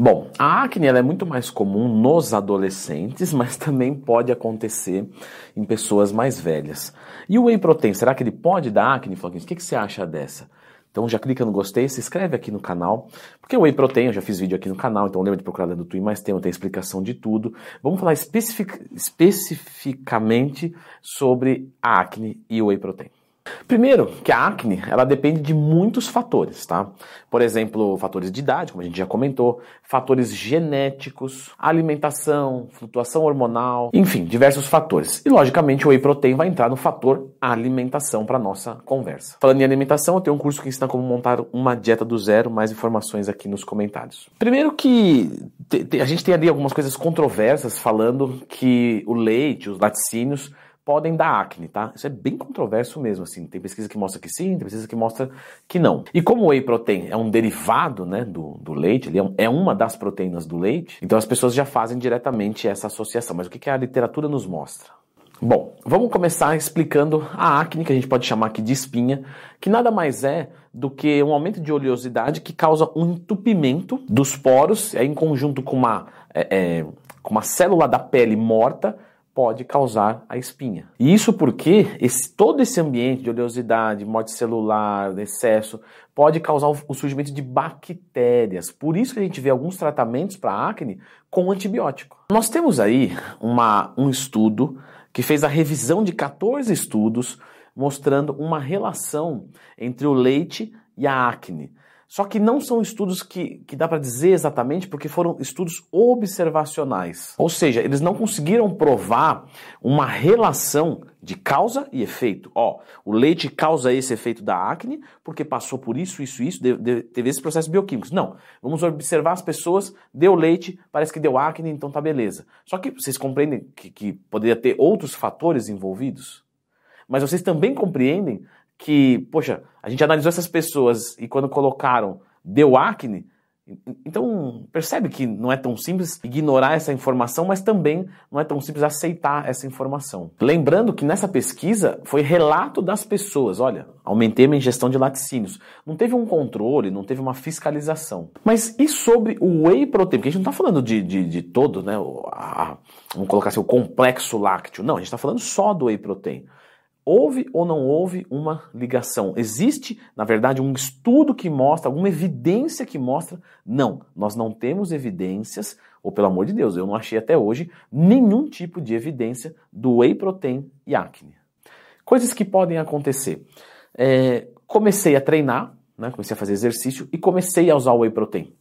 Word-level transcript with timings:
Bom, 0.00 0.30
a 0.38 0.62
acne 0.62 0.86
ela 0.86 1.00
é 1.00 1.02
muito 1.02 1.26
mais 1.26 1.50
comum 1.50 1.88
nos 1.88 2.32
adolescentes, 2.32 3.32
mas 3.34 3.56
também 3.56 3.92
pode 3.92 4.30
acontecer 4.30 5.04
em 5.56 5.64
pessoas 5.64 6.12
mais 6.12 6.38
velhas. 6.38 6.94
E 7.28 7.36
o 7.36 7.46
whey 7.46 7.58
protein, 7.58 7.92
será 7.92 8.14
que 8.14 8.22
ele 8.22 8.30
pode 8.30 8.70
dar 8.70 8.94
acne, 8.94 9.16
Floquinhos? 9.16 9.42
O 9.42 9.46
que, 9.48 9.56
que 9.56 9.62
você 9.62 9.74
acha 9.74 10.06
dessa? 10.06 10.48
Então 10.92 11.08
já 11.08 11.18
clica 11.18 11.44
no 11.44 11.50
gostei, 11.50 11.88
se 11.88 11.98
inscreve 11.98 12.36
aqui 12.36 12.52
no 12.52 12.60
canal, 12.60 13.08
porque 13.40 13.56
o 13.56 13.62
Whey 13.62 13.72
Protein, 13.72 14.06
eu 14.06 14.12
já 14.12 14.22
fiz 14.22 14.38
vídeo 14.38 14.56
aqui 14.56 14.68
no 14.68 14.76
canal, 14.76 15.06
então 15.06 15.20
lembra 15.20 15.36
de 15.36 15.42
procurar 15.42 15.66
dentro 15.66 15.84
do 15.84 15.88
Twin 15.88 16.00
mais 16.00 16.20
tempo, 16.20 16.40
tem 16.40 16.48
explicação 16.48 17.02
de 17.02 17.14
tudo. 17.14 17.54
Vamos 17.82 18.00
falar 18.00 18.12
especific, 18.12 18.80
especificamente 18.92 20.74
sobre 21.02 21.72
a 21.82 22.00
acne 22.00 22.40
e 22.48 22.62
o 22.62 22.66
Whey 22.66 22.78
Protein. 22.78 23.10
Primeiro, 23.66 24.06
que 24.24 24.32
a 24.32 24.46
acne, 24.46 24.82
ela 24.88 25.04
depende 25.04 25.40
de 25.40 25.54
muitos 25.54 26.08
fatores, 26.08 26.64
tá? 26.66 26.88
Por 27.30 27.42
exemplo, 27.42 27.96
fatores 27.98 28.30
de 28.30 28.40
idade, 28.40 28.72
como 28.72 28.82
a 28.82 28.84
gente 28.84 28.96
já 28.96 29.06
comentou, 29.06 29.60
fatores 29.82 30.34
genéticos, 30.34 31.50
alimentação, 31.58 32.68
flutuação 32.72 33.22
hormonal, 33.24 33.90
enfim, 33.92 34.24
diversos 34.24 34.66
fatores. 34.66 35.22
E 35.24 35.28
logicamente 35.28 35.86
o 35.86 35.90
whey 35.90 35.98
protein 35.98 36.34
vai 36.34 36.48
entrar 36.48 36.68
no 36.70 36.76
fator 36.76 37.28
alimentação 37.40 38.24
para 38.24 38.38
nossa 38.38 38.76
conversa. 38.84 39.36
Falando 39.40 39.60
em 39.60 39.64
alimentação, 39.64 40.14
eu 40.14 40.20
tenho 40.20 40.36
um 40.36 40.38
curso 40.38 40.62
que 40.62 40.68
ensina 40.68 40.88
como 40.88 41.02
montar 41.02 41.40
uma 41.52 41.74
dieta 41.74 42.04
do 42.04 42.18
zero, 42.18 42.50
mais 42.50 42.72
informações 42.72 43.28
aqui 43.28 43.48
nos 43.48 43.64
comentários. 43.64 44.28
Primeiro 44.38 44.72
que 44.72 45.30
a 46.00 46.04
gente 46.04 46.24
tem 46.24 46.34
ali 46.34 46.48
algumas 46.48 46.72
coisas 46.72 46.96
controversas 46.96 47.78
falando 47.78 48.42
que 48.48 49.02
o 49.06 49.14
leite, 49.14 49.68
os 49.68 49.78
laticínios 49.78 50.50
podem 50.88 51.14
dar 51.14 51.38
acne, 51.38 51.68
tá? 51.68 51.92
Isso 51.94 52.06
é 52.06 52.10
bem 52.10 52.34
controverso 52.34 52.98
mesmo, 52.98 53.24
assim. 53.24 53.46
Tem 53.46 53.60
pesquisa 53.60 53.90
que 53.90 53.98
mostra 53.98 54.18
que 54.18 54.30
sim, 54.30 54.56
tem 54.56 54.60
pesquisa 54.60 54.88
que 54.88 54.96
mostra 54.96 55.28
que 55.68 55.78
não. 55.78 56.02
E 56.14 56.22
como 56.22 56.44
o 56.44 56.46
whey 56.46 56.62
protein 56.62 57.08
é 57.10 57.16
um 57.16 57.28
derivado, 57.28 58.06
né, 58.06 58.24
do, 58.24 58.56
do 58.58 58.72
leite, 58.72 59.10
ele 59.10 59.20
é, 59.20 59.30
é 59.36 59.48
uma 59.50 59.74
das 59.74 59.96
proteínas 59.96 60.46
do 60.46 60.56
leite, 60.56 60.96
então 61.02 61.18
as 61.18 61.26
pessoas 61.26 61.52
já 61.52 61.66
fazem 61.66 61.98
diretamente 61.98 62.66
essa 62.66 62.86
associação. 62.86 63.36
Mas 63.36 63.48
o 63.48 63.50
que, 63.50 63.58
que 63.58 63.68
a 63.68 63.76
literatura 63.76 64.30
nos 64.30 64.46
mostra? 64.46 64.88
Bom, 65.42 65.76
vamos 65.84 66.10
começar 66.10 66.56
explicando 66.56 67.28
a 67.34 67.60
acne, 67.60 67.84
que 67.84 67.92
a 67.92 67.94
gente 67.94 68.08
pode 68.08 68.24
chamar 68.24 68.46
aqui 68.46 68.62
de 68.62 68.72
espinha, 68.72 69.24
que 69.60 69.68
nada 69.68 69.90
mais 69.90 70.24
é 70.24 70.48
do 70.72 70.88
que 70.88 71.22
um 71.22 71.34
aumento 71.34 71.60
de 71.60 71.70
oleosidade 71.70 72.40
que 72.40 72.54
causa 72.54 72.90
um 72.96 73.12
entupimento 73.12 74.00
dos 74.08 74.34
poros, 74.38 74.94
em 74.94 75.12
conjunto 75.12 75.62
com 75.62 75.76
uma, 75.76 76.06
é, 76.32 76.78
é, 76.78 76.86
com 77.22 77.32
uma 77.32 77.42
célula 77.42 77.86
da 77.86 77.98
pele 77.98 78.36
morta, 78.36 78.96
pode 79.38 79.64
causar 79.64 80.24
a 80.28 80.36
espinha. 80.36 80.88
E 80.98 81.14
isso 81.14 81.32
porque 81.32 81.96
esse, 82.00 82.34
todo 82.34 82.60
esse 82.60 82.80
ambiente 82.80 83.22
de 83.22 83.30
oleosidade, 83.30 84.04
morte 84.04 84.32
celular, 84.32 85.16
excesso, 85.16 85.80
pode 86.12 86.40
causar 86.40 86.66
o, 86.66 86.76
o 86.88 86.92
surgimento 86.92 87.32
de 87.32 87.40
bactérias. 87.40 88.72
Por 88.72 88.96
isso 88.96 89.14
que 89.14 89.20
a 89.20 89.22
gente 89.22 89.40
vê 89.40 89.50
alguns 89.50 89.76
tratamentos 89.76 90.36
para 90.36 90.68
acne 90.68 90.98
com 91.30 91.52
antibiótico. 91.52 92.18
Nós 92.32 92.50
temos 92.50 92.80
aí 92.80 93.16
uma, 93.40 93.94
um 93.96 94.10
estudo 94.10 94.82
que 95.12 95.22
fez 95.22 95.44
a 95.44 95.48
revisão 95.48 96.02
de 96.02 96.10
14 96.10 96.72
estudos 96.72 97.38
mostrando 97.76 98.32
uma 98.32 98.58
relação 98.58 99.46
entre 99.78 100.04
o 100.04 100.14
leite 100.14 100.74
e 100.96 101.06
a 101.06 101.28
acne. 101.28 101.72
Só 102.08 102.24
que 102.24 102.40
não 102.40 102.58
são 102.58 102.80
estudos 102.80 103.22
que, 103.22 103.58
que 103.66 103.76
dá 103.76 103.86
para 103.86 103.98
dizer 103.98 104.30
exatamente 104.30 104.88
porque 104.88 105.08
foram 105.08 105.36
estudos 105.40 105.86
observacionais. 105.92 107.34
Ou 107.36 107.50
seja, 107.50 107.82
eles 107.82 108.00
não 108.00 108.14
conseguiram 108.14 108.74
provar 108.74 109.44
uma 109.82 110.06
relação 110.06 111.02
de 111.22 111.36
causa 111.36 111.86
e 111.92 112.02
efeito. 112.02 112.50
Ó, 112.54 112.80
o 113.04 113.12
leite 113.12 113.50
causa 113.50 113.92
esse 113.92 114.14
efeito 114.14 114.42
da 114.42 114.56
acne 114.56 115.02
porque 115.22 115.44
passou 115.44 115.78
por 115.78 115.98
isso, 115.98 116.22
isso, 116.22 116.42
isso, 116.42 116.60
teve 117.12 117.28
esses 117.28 117.42
processos 117.42 117.70
bioquímicos. 117.70 118.10
Não, 118.10 118.36
vamos 118.62 118.82
observar 118.82 119.32
as 119.32 119.42
pessoas, 119.42 119.94
deu 120.12 120.34
leite, 120.34 120.80
parece 120.90 121.12
que 121.12 121.20
deu 121.20 121.36
acne, 121.36 121.68
então 121.68 121.90
tá 121.90 122.00
beleza. 122.00 122.46
Só 122.64 122.78
que 122.78 122.90
vocês 122.90 123.18
compreendem 123.18 123.68
que, 123.76 123.90
que 123.90 124.12
poderia 124.30 124.56
ter 124.56 124.74
outros 124.78 125.12
fatores 125.12 125.68
envolvidos? 125.68 126.42
Mas 127.06 127.22
vocês 127.22 127.42
também 127.42 127.74
compreendem 127.74 128.46
que, 128.78 129.18
poxa, 129.32 129.62
a 129.82 129.90
gente 129.90 130.02
analisou 130.02 130.28
essas 130.28 130.46
pessoas 130.46 131.18
e 131.18 131.26
quando 131.26 131.48
colocaram 131.48 132.20
deu 132.44 132.76
acne, 132.76 133.26
então 134.06 134.66
percebe 134.72 135.10
que 135.10 135.26
não 135.26 135.52
é 135.52 135.56
tão 135.56 135.76
simples 135.76 136.18
ignorar 136.24 136.74
essa 136.74 136.90
informação, 136.90 137.44
mas 137.44 137.60
também 137.60 138.08
não 138.32 138.40
é 138.40 138.44
tão 138.44 138.60
simples 138.60 138.82
aceitar 138.82 139.46
essa 139.46 139.66
informação. 139.66 140.30
Lembrando 140.40 140.94
que 140.94 141.04
nessa 141.04 141.28
pesquisa 141.28 142.00
foi 142.04 142.22
relato 142.22 142.80
das 142.80 143.04
pessoas, 143.04 143.60
olha, 143.60 143.86
aumentei 144.02 144.46
minha 144.46 144.56
ingestão 144.56 144.88
de 144.88 144.96
laticínios. 144.96 145.58
Não 145.84 145.96
teve 145.96 146.14
um 146.14 146.24
controle, 146.24 146.90
não 146.90 147.04
teve 147.04 147.20
uma 147.20 147.34
fiscalização. 147.34 148.30
Mas 148.42 148.74
e 148.78 148.88
sobre 148.88 149.36
o 149.38 149.68
whey 149.68 149.84
protein? 149.84 150.18
Porque 150.18 150.30
a 150.30 150.32
gente 150.32 150.42
não 150.42 150.50
está 150.50 150.64
falando 150.64 150.80
de, 150.80 151.02
de, 151.02 151.24
de, 151.24 151.42
todo, 151.42 151.82
né? 151.82 151.94
A, 152.32 152.78
vamos 153.12 153.28
colocar 153.28 153.50
assim, 153.50 153.60
o 153.60 153.64
complexo 153.64 154.38
lácteo. 154.38 154.82
Não, 154.82 154.94
a 154.94 154.98
gente 154.98 155.08
está 155.08 155.18
falando 155.18 155.40
só 155.40 155.74
do 155.74 155.86
whey 155.86 155.98
protein. 155.98 156.46
Houve 157.10 157.48
ou 157.54 157.64
não 157.64 157.86
houve 157.86 158.26
uma 158.28 158.64
ligação? 158.74 159.32
Existe, 159.34 159.98
na 160.14 160.24
verdade, 160.24 160.60
um 160.60 160.74
estudo 160.74 161.34
que 161.34 161.48
mostra, 161.48 161.88
alguma 161.88 162.06
evidência 162.06 162.84
que 162.84 162.98
mostra? 162.98 163.40
Não, 163.64 164.02
nós 164.14 164.36
não 164.36 164.52
temos 164.52 164.92
evidências, 164.92 165.78
ou 166.02 166.12
pelo 166.12 166.26
amor 166.26 166.44
de 166.44 166.52
Deus, 166.52 166.76
eu 166.76 166.86
não 166.86 166.94
achei 166.94 167.18
até 167.18 167.34
hoje 167.34 167.70
nenhum 167.90 168.44
tipo 168.44 168.78
de 168.78 168.94
evidência 168.94 169.54
do 169.72 169.96
whey 169.96 170.14
protein 170.14 170.70
e 170.86 170.94
acne. 170.94 171.34
Coisas 172.04 172.34
que 172.34 172.44
podem 172.44 172.76
acontecer. 172.76 173.42
É, 173.96 174.46
comecei 174.66 175.16
a 175.16 175.20
treinar, 175.22 175.74
né, 175.96 176.10
comecei 176.10 176.34
a 176.34 176.38
fazer 176.38 176.52
exercício 176.52 177.08
e 177.10 177.16
comecei 177.16 177.70
a 177.70 177.74
usar 177.74 177.92
o 177.92 178.00
whey 178.00 178.10
protein. 178.10 178.54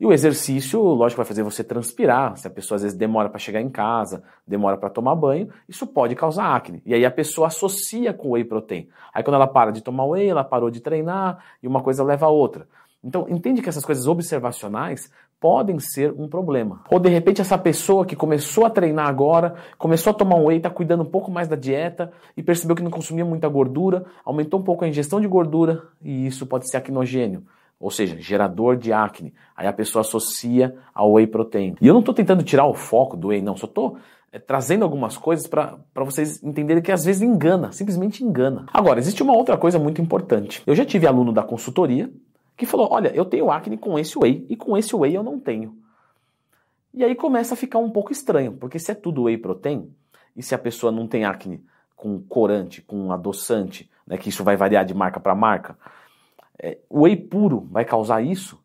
E 0.00 0.06
o 0.06 0.14
exercício, 0.14 0.80
lógico, 0.80 1.18
vai 1.18 1.26
fazer 1.26 1.42
você 1.42 1.62
transpirar. 1.62 2.34
Se 2.38 2.46
a 2.46 2.50
pessoa 2.50 2.76
às 2.76 2.82
vezes 2.82 2.96
demora 2.96 3.28
para 3.28 3.38
chegar 3.38 3.60
em 3.60 3.68
casa, 3.68 4.22
demora 4.46 4.78
para 4.78 4.88
tomar 4.88 5.14
banho, 5.14 5.50
isso 5.68 5.86
pode 5.86 6.16
causar 6.16 6.56
acne. 6.56 6.82
E 6.86 6.94
aí 6.94 7.04
a 7.04 7.10
pessoa 7.10 7.48
associa 7.48 8.14
com 8.14 8.30
whey 8.30 8.42
protein. 8.42 8.88
Aí 9.12 9.22
quando 9.22 9.34
ela 9.34 9.46
para 9.46 9.70
de 9.70 9.82
tomar 9.82 10.06
whey, 10.06 10.30
ela 10.30 10.42
parou 10.42 10.70
de 10.70 10.80
treinar 10.80 11.44
e 11.62 11.68
uma 11.68 11.82
coisa 11.82 12.02
leva 12.02 12.24
a 12.24 12.30
outra. 12.30 12.66
Então 13.04 13.26
entende 13.28 13.60
que 13.60 13.68
essas 13.68 13.84
coisas 13.84 14.06
observacionais 14.06 15.12
podem 15.38 15.78
ser 15.78 16.14
um 16.16 16.26
problema. 16.26 16.80
Ou 16.90 16.98
de 16.98 17.10
repente 17.10 17.42
essa 17.42 17.58
pessoa 17.58 18.06
que 18.06 18.16
começou 18.16 18.64
a 18.64 18.70
treinar 18.70 19.06
agora, 19.06 19.54
começou 19.76 20.12
a 20.12 20.14
tomar 20.14 20.36
um 20.36 20.46
whey, 20.46 20.56
está 20.56 20.70
cuidando 20.70 21.02
um 21.02 21.10
pouco 21.10 21.30
mais 21.30 21.46
da 21.46 21.56
dieta 21.56 22.10
e 22.34 22.42
percebeu 22.42 22.74
que 22.74 22.82
não 22.82 22.90
consumia 22.90 23.24
muita 23.24 23.48
gordura, 23.50 24.06
aumentou 24.24 24.60
um 24.60 24.64
pouco 24.64 24.82
a 24.82 24.88
ingestão 24.88 25.20
de 25.20 25.28
gordura 25.28 25.82
e 26.02 26.26
isso 26.26 26.46
pode 26.46 26.70
ser 26.70 26.78
acnogênio 26.78 27.44
ou 27.80 27.90
seja, 27.90 28.20
gerador 28.20 28.76
de 28.76 28.92
acne. 28.92 29.32
Aí 29.56 29.66
a 29.66 29.72
pessoa 29.72 30.02
associa 30.02 30.76
ao 30.94 31.14
whey 31.14 31.26
protein. 31.26 31.74
E 31.80 31.86
eu 31.86 31.94
não 31.94 32.00
estou 32.00 32.14
tentando 32.14 32.42
tirar 32.42 32.66
o 32.66 32.74
foco 32.74 33.16
do 33.16 33.28
whey, 33.28 33.40
não, 33.40 33.56
só 33.56 33.66
estou 33.66 33.96
é, 34.30 34.38
trazendo 34.38 34.84
algumas 34.84 35.16
coisas 35.16 35.46
para 35.46 35.78
vocês 35.96 36.42
entenderem 36.42 36.82
que 36.82 36.92
às 36.92 37.04
vezes 37.04 37.22
engana, 37.22 37.72
simplesmente 37.72 38.22
engana. 38.22 38.66
Agora, 38.72 39.00
existe 39.00 39.22
uma 39.22 39.34
outra 39.34 39.56
coisa 39.56 39.78
muito 39.78 40.02
importante. 40.02 40.62
Eu 40.66 40.74
já 40.74 40.84
tive 40.84 41.06
aluno 41.06 41.32
da 41.32 41.42
consultoria 41.42 42.12
que 42.54 42.66
falou: 42.66 42.88
olha, 42.90 43.08
eu 43.14 43.24
tenho 43.24 43.50
acne 43.50 43.78
com 43.78 43.98
esse 43.98 44.18
whey 44.18 44.44
e 44.50 44.54
com 44.54 44.76
esse 44.76 44.94
whey 44.94 45.16
eu 45.16 45.22
não 45.22 45.40
tenho. 45.40 45.74
E 46.92 47.02
aí 47.02 47.14
começa 47.14 47.54
a 47.54 47.56
ficar 47.56 47.78
um 47.78 47.90
pouco 47.90 48.12
estranho, 48.12 48.52
porque 48.52 48.78
se 48.78 48.92
é 48.92 48.94
tudo 48.94 49.22
whey 49.22 49.38
protein, 49.38 49.90
e 50.36 50.42
se 50.42 50.54
a 50.54 50.58
pessoa 50.58 50.92
não 50.92 51.06
tem 51.06 51.24
acne 51.24 51.64
com 51.96 52.20
corante, 52.20 52.82
com 52.82 53.12
adoçante, 53.12 53.90
né, 54.06 54.16
que 54.16 54.28
isso 54.28 54.42
vai 54.42 54.56
variar 54.56 54.84
de 54.84 54.94
marca 54.94 55.20
para 55.20 55.34
marca, 55.34 55.76
é, 56.62 56.78
o 56.88 57.02
whey 57.02 57.16
puro 57.16 57.66
vai 57.70 57.84
causar 57.84 58.22
isso? 58.22 58.58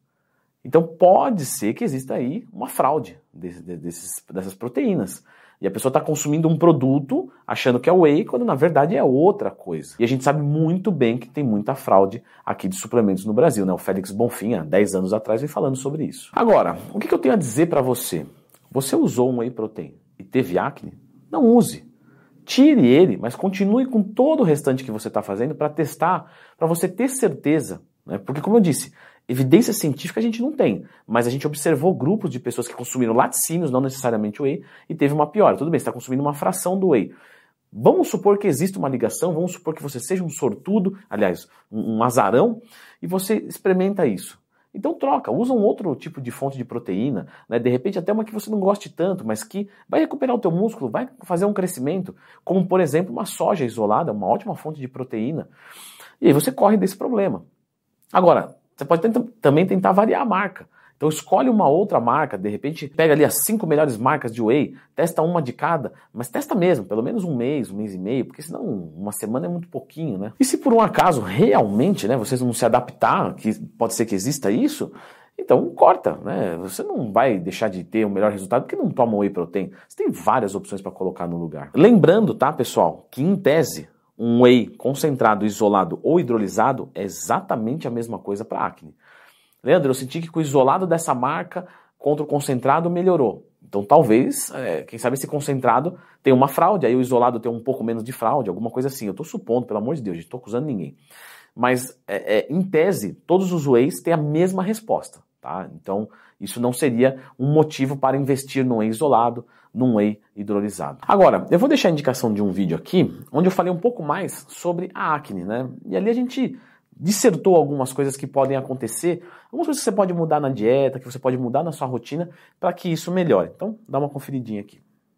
Então 0.63 0.83
pode 0.83 1.45
ser 1.45 1.73
que 1.73 1.83
exista 1.83 2.15
aí 2.15 2.45
uma 2.51 2.67
fraude 2.67 3.17
desse, 3.33 3.61
desses, 3.61 4.11
dessas 4.31 4.55
proteínas. 4.55 5.23
E 5.61 5.67
a 5.67 5.71
pessoa 5.71 5.89
está 5.89 6.01
consumindo 6.01 6.49
um 6.49 6.57
produto 6.57 7.31
achando 7.47 7.79
que 7.79 7.89
é 7.89 7.93
whey, 7.93 8.25
quando 8.25 8.43
na 8.43 8.55
verdade 8.55 8.95
é 8.95 9.03
outra 9.03 9.49
coisa. 9.49 9.95
E 9.97 10.03
a 10.03 10.07
gente 10.07 10.23
sabe 10.23 10.41
muito 10.41 10.91
bem 10.91 11.17
que 11.17 11.29
tem 11.29 11.43
muita 11.43 11.75
fraude 11.75 12.21
aqui 12.45 12.67
de 12.67 12.75
suplementos 12.75 13.25
no 13.25 13.33
Brasil. 13.33 13.65
Né? 13.65 13.71
O 13.71 13.77
Félix 13.77 14.11
Bonfim, 14.11 14.55
há 14.55 14.63
10 14.63 14.95
anos 14.95 15.13
atrás, 15.13 15.39
vem 15.39 15.47
falando 15.47 15.77
sobre 15.77 16.03
isso. 16.03 16.29
Agora, 16.33 16.77
o 16.93 16.99
que, 16.99 17.07
que 17.07 17.13
eu 17.13 17.19
tenho 17.19 17.33
a 17.33 17.37
dizer 17.37 17.67
para 17.67 17.81
você? 17.81 18.25
Você 18.69 18.95
usou 18.95 19.31
um 19.31 19.37
whey 19.37 19.49
protein 19.49 19.93
e 20.19 20.23
teve 20.23 20.57
acne? 20.57 20.93
Não 21.31 21.45
use. 21.45 21.85
Tire 22.45 22.85
ele, 22.85 23.17
mas 23.17 23.35
continue 23.35 23.87
com 23.87 24.03
todo 24.03 24.41
o 24.41 24.43
restante 24.43 24.83
que 24.83 24.91
você 24.91 25.07
está 25.07 25.21
fazendo 25.21 25.55
para 25.55 25.67
testar, 25.67 26.31
para 26.57 26.67
você 26.67 26.87
ter 26.87 27.09
certeza. 27.09 27.81
Né? 28.05 28.19
Porque, 28.19 28.39
como 28.39 28.57
eu 28.57 28.61
disse, 28.61 28.93
evidência 29.27 29.73
científica 29.73 30.19
a 30.19 30.23
gente 30.23 30.41
não 30.41 30.51
tem, 30.51 30.85
mas 31.07 31.25
a 31.25 31.31
gente 31.31 31.47
observou 31.47 31.93
grupos 31.93 32.29
de 32.29 32.39
pessoas 32.39 32.67
que 32.67 32.75
consumiram 32.75 33.13
laticínios, 33.13 33.71
não 33.71 33.81
necessariamente 33.81 34.41
whey, 34.41 34.63
e 34.87 34.93
teve 34.93 35.13
uma 35.13 35.29
piora. 35.29 35.57
Tudo 35.57 35.71
bem, 35.71 35.79
você 35.79 35.83
está 35.83 35.91
consumindo 35.91 36.21
uma 36.21 36.33
fração 36.33 36.79
do 36.79 36.89
whey. 36.89 37.11
Vamos 37.73 38.07
supor 38.07 38.37
que 38.37 38.47
existe 38.47 38.77
uma 38.77 38.87
ligação, 38.87 39.33
vamos 39.33 39.51
supor 39.51 39.73
que 39.73 39.83
você 39.83 39.99
seja 39.99 40.23
um 40.23 40.29
sortudo, 40.29 40.97
aliás, 41.09 41.47
um 41.69 42.01
azarão, 42.03 42.61
e 43.01 43.07
você 43.07 43.37
experimenta 43.37 44.05
isso. 44.05 44.39
Então 44.75 44.93
troca, 44.93 45.31
usa 45.31 45.53
um 45.53 45.63
outro 45.63 45.95
tipo 45.95 46.19
de 46.19 46.29
fonte 46.31 46.57
de 46.57 46.65
proteína, 46.65 47.27
né? 47.47 47.57
de 47.57 47.69
repente 47.69 47.97
até 47.97 48.11
uma 48.11 48.25
que 48.25 48.33
você 48.33 48.51
não 48.51 48.59
goste 48.59 48.89
tanto, 48.89 49.25
mas 49.25 49.41
que 49.41 49.69
vai 49.87 50.01
recuperar 50.01 50.35
o 50.35 50.39
teu 50.39 50.51
músculo, 50.51 50.91
vai 50.91 51.07
fazer 51.23 51.45
um 51.45 51.53
crescimento, 51.53 52.13
como 52.43 52.67
por 52.67 52.81
exemplo 52.81 53.13
uma 53.13 53.25
soja 53.25 53.63
isolada, 53.63 54.11
uma 54.11 54.27
ótima 54.27 54.53
fonte 54.53 54.81
de 54.81 54.87
proteína. 54.87 55.47
E 56.19 56.27
aí 56.27 56.33
você 56.33 56.51
corre 56.51 56.75
desse 56.75 56.97
problema. 56.97 57.45
Agora, 58.11 58.55
você 58.75 58.83
pode 58.83 59.09
também 59.41 59.65
tentar 59.65 59.93
variar 59.93 60.21
a 60.21 60.25
marca. 60.25 60.67
Então 60.97 61.09
escolhe 61.09 61.49
uma 61.49 61.67
outra 61.67 61.99
marca, 61.99 62.37
de 62.37 62.49
repente 62.49 62.87
pega 62.87 63.13
ali 63.13 63.25
as 63.25 63.43
cinco 63.45 63.67
melhores 63.67 63.97
marcas 63.97 64.33
de 64.33 64.41
whey, 64.41 64.75
testa 64.95 65.21
uma 65.21 65.41
de 65.41 65.51
cada, 65.51 65.91
mas 66.13 66.29
testa 66.29 66.55
mesmo, 66.55 66.85
pelo 66.85 67.03
menos 67.03 67.23
um 67.23 67.35
mês, 67.35 67.69
um 67.69 67.77
mês 67.77 67.93
e 67.93 67.97
meio, 67.97 68.25
porque 68.25 68.41
senão 68.41 68.63
uma 68.63 69.11
semana 69.11 69.45
é 69.45 69.49
muito 69.49 69.67
pouquinho, 69.67 70.17
né? 70.17 70.31
E 70.39 70.45
se 70.45 70.57
por 70.57 70.73
um 70.73 70.79
acaso 70.79 71.21
realmente, 71.21 72.07
né, 72.07 72.15
vocês 72.15 72.41
não 72.41 72.53
se 72.53 72.65
adaptar, 72.65 73.35
que 73.35 73.53
pode 73.77 73.93
ser 73.93 74.05
que 74.05 74.15
exista 74.15 74.49
isso, 74.49 74.91
então 75.37 75.69
corta, 75.71 76.17
né? 76.23 76.57
Você 76.61 76.81
não 76.81 77.11
vai 77.11 77.37
deixar 77.37 77.69
de 77.69 77.83
ter 77.83 78.05
o 78.05 78.07
um 78.07 78.11
melhor 78.11 78.31
resultado 78.31 78.63
porque 78.63 78.75
não 78.75 78.89
toma 78.89 79.17
whey 79.17 79.29
protein. 79.29 79.71
Você 79.87 79.97
tem 79.97 80.09
várias 80.09 80.55
opções 80.55 80.81
para 80.81 80.91
colocar 80.91 81.27
no 81.27 81.37
lugar. 81.37 81.71
Lembrando, 81.75 82.33
tá, 82.33 82.53
pessoal, 82.53 83.05
que 83.11 83.21
em 83.21 83.35
tese 83.35 83.89
um 84.17 84.43
whey 84.43 84.67
concentrado, 84.67 85.45
isolado 85.45 85.99
ou 86.01 86.19
hidrolisado 86.19 86.89
é 86.95 87.03
exatamente 87.03 87.85
a 87.85 87.91
mesma 87.91 88.17
coisa 88.17 88.45
para 88.45 88.65
acne. 88.65 88.95
Leandro, 89.65 89.89
eu 89.89 89.95
senti 89.95 90.21
que 90.21 90.29
o 90.37 90.41
isolado 90.41 90.85
dessa 90.85 91.15
marca 91.15 91.67
contra 91.97 92.23
o 92.23 92.27
concentrado 92.27 92.87
melhorou. 92.87 93.49
Então 93.67 93.83
talvez, 93.83 94.51
é, 94.53 94.83
quem 94.83 94.99
sabe 94.99 95.15
esse 95.15 95.25
concentrado 95.25 95.97
tem 96.21 96.31
uma 96.31 96.47
fraude, 96.47 96.85
aí 96.85 96.95
o 96.95 97.01
isolado 97.01 97.39
tem 97.39 97.51
um 97.51 97.59
pouco 97.59 97.83
menos 97.83 98.03
de 98.03 98.11
fraude, 98.11 98.47
alguma 98.47 98.69
coisa 98.69 98.89
assim. 98.89 99.07
Eu 99.07 99.11
estou 99.11 99.25
supondo, 99.25 99.65
pelo 99.65 99.79
amor 99.79 99.95
de 99.95 100.03
Deus, 100.03 100.17
não 100.17 100.21
estou 100.21 100.37
acusando 100.37 100.67
ninguém. 100.67 100.95
Mas, 101.55 101.99
é, 102.07 102.37
é, 102.37 102.47
em 102.47 102.61
tese, 102.61 103.13
todos 103.25 103.51
os 103.51 103.65
whey's 103.65 104.01
têm 104.01 104.13
a 104.13 104.17
mesma 104.17 104.61
resposta. 104.61 105.19
Tá? 105.41 105.67
Então, 105.73 106.07
isso 106.39 106.61
não 106.61 106.71
seria 106.71 107.19
um 107.39 107.51
motivo 107.51 107.97
para 107.97 108.17
investir 108.17 108.63
no 108.63 108.77
whey 108.77 108.89
isolado, 108.89 109.45
num 109.73 109.95
whey 109.95 110.21
hidrolisado. 110.35 110.99
Agora, 111.01 111.47
eu 111.49 111.57
vou 111.57 111.67
deixar 111.67 111.89
a 111.89 111.91
indicação 111.91 112.33
de 112.33 112.41
um 112.41 112.51
vídeo 112.51 112.77
aqui, 112.77 113.17
onde 113.31 113.47
eu 113.47 113.51
falei 113.51 113.71
um 113.71 113.77
pouco 113.77 114.03
mais 114.03 114.45
sobre 114.49 114.91
a 114.93 115.15
acne, 115.15 115.43
né? 115.43 115.67
E 115.85 115.97
ali 115.97 116.09
a 116.09 116.13
gente 116.13 116.57
dissertou 116.95 117.55
algumas 117.55 117.91
coisas 117.91 118.15
que 118.15 118.27
podem 118.27 118.55
acontecer, 118.55 119.23
algumas 119.45 119.67
coisas 119.67 119.81
que 119.81 119.89
você 119.89 119.95
pode 119.95 120.13
mudar 120.13 120.39
na 120.39 120.49
dieta, 120.49 120.99
que 120.99 121.05
você 121.05 121.19
pode 121.19 121.37
mudar 121.37 121.63
na 121.63 121.71
sua 121.71 121.87
rotina 121.87 122.29
para 122.59 122.71
que 122.71 122.89
isso 122.89 123.11
melhore. 123.11 123.51
Então, 123.55 123.77
dá 123.87 123.99
uma 123.99 124.09
conferidinha 124.09 124.61
aqui. 124.61 124.84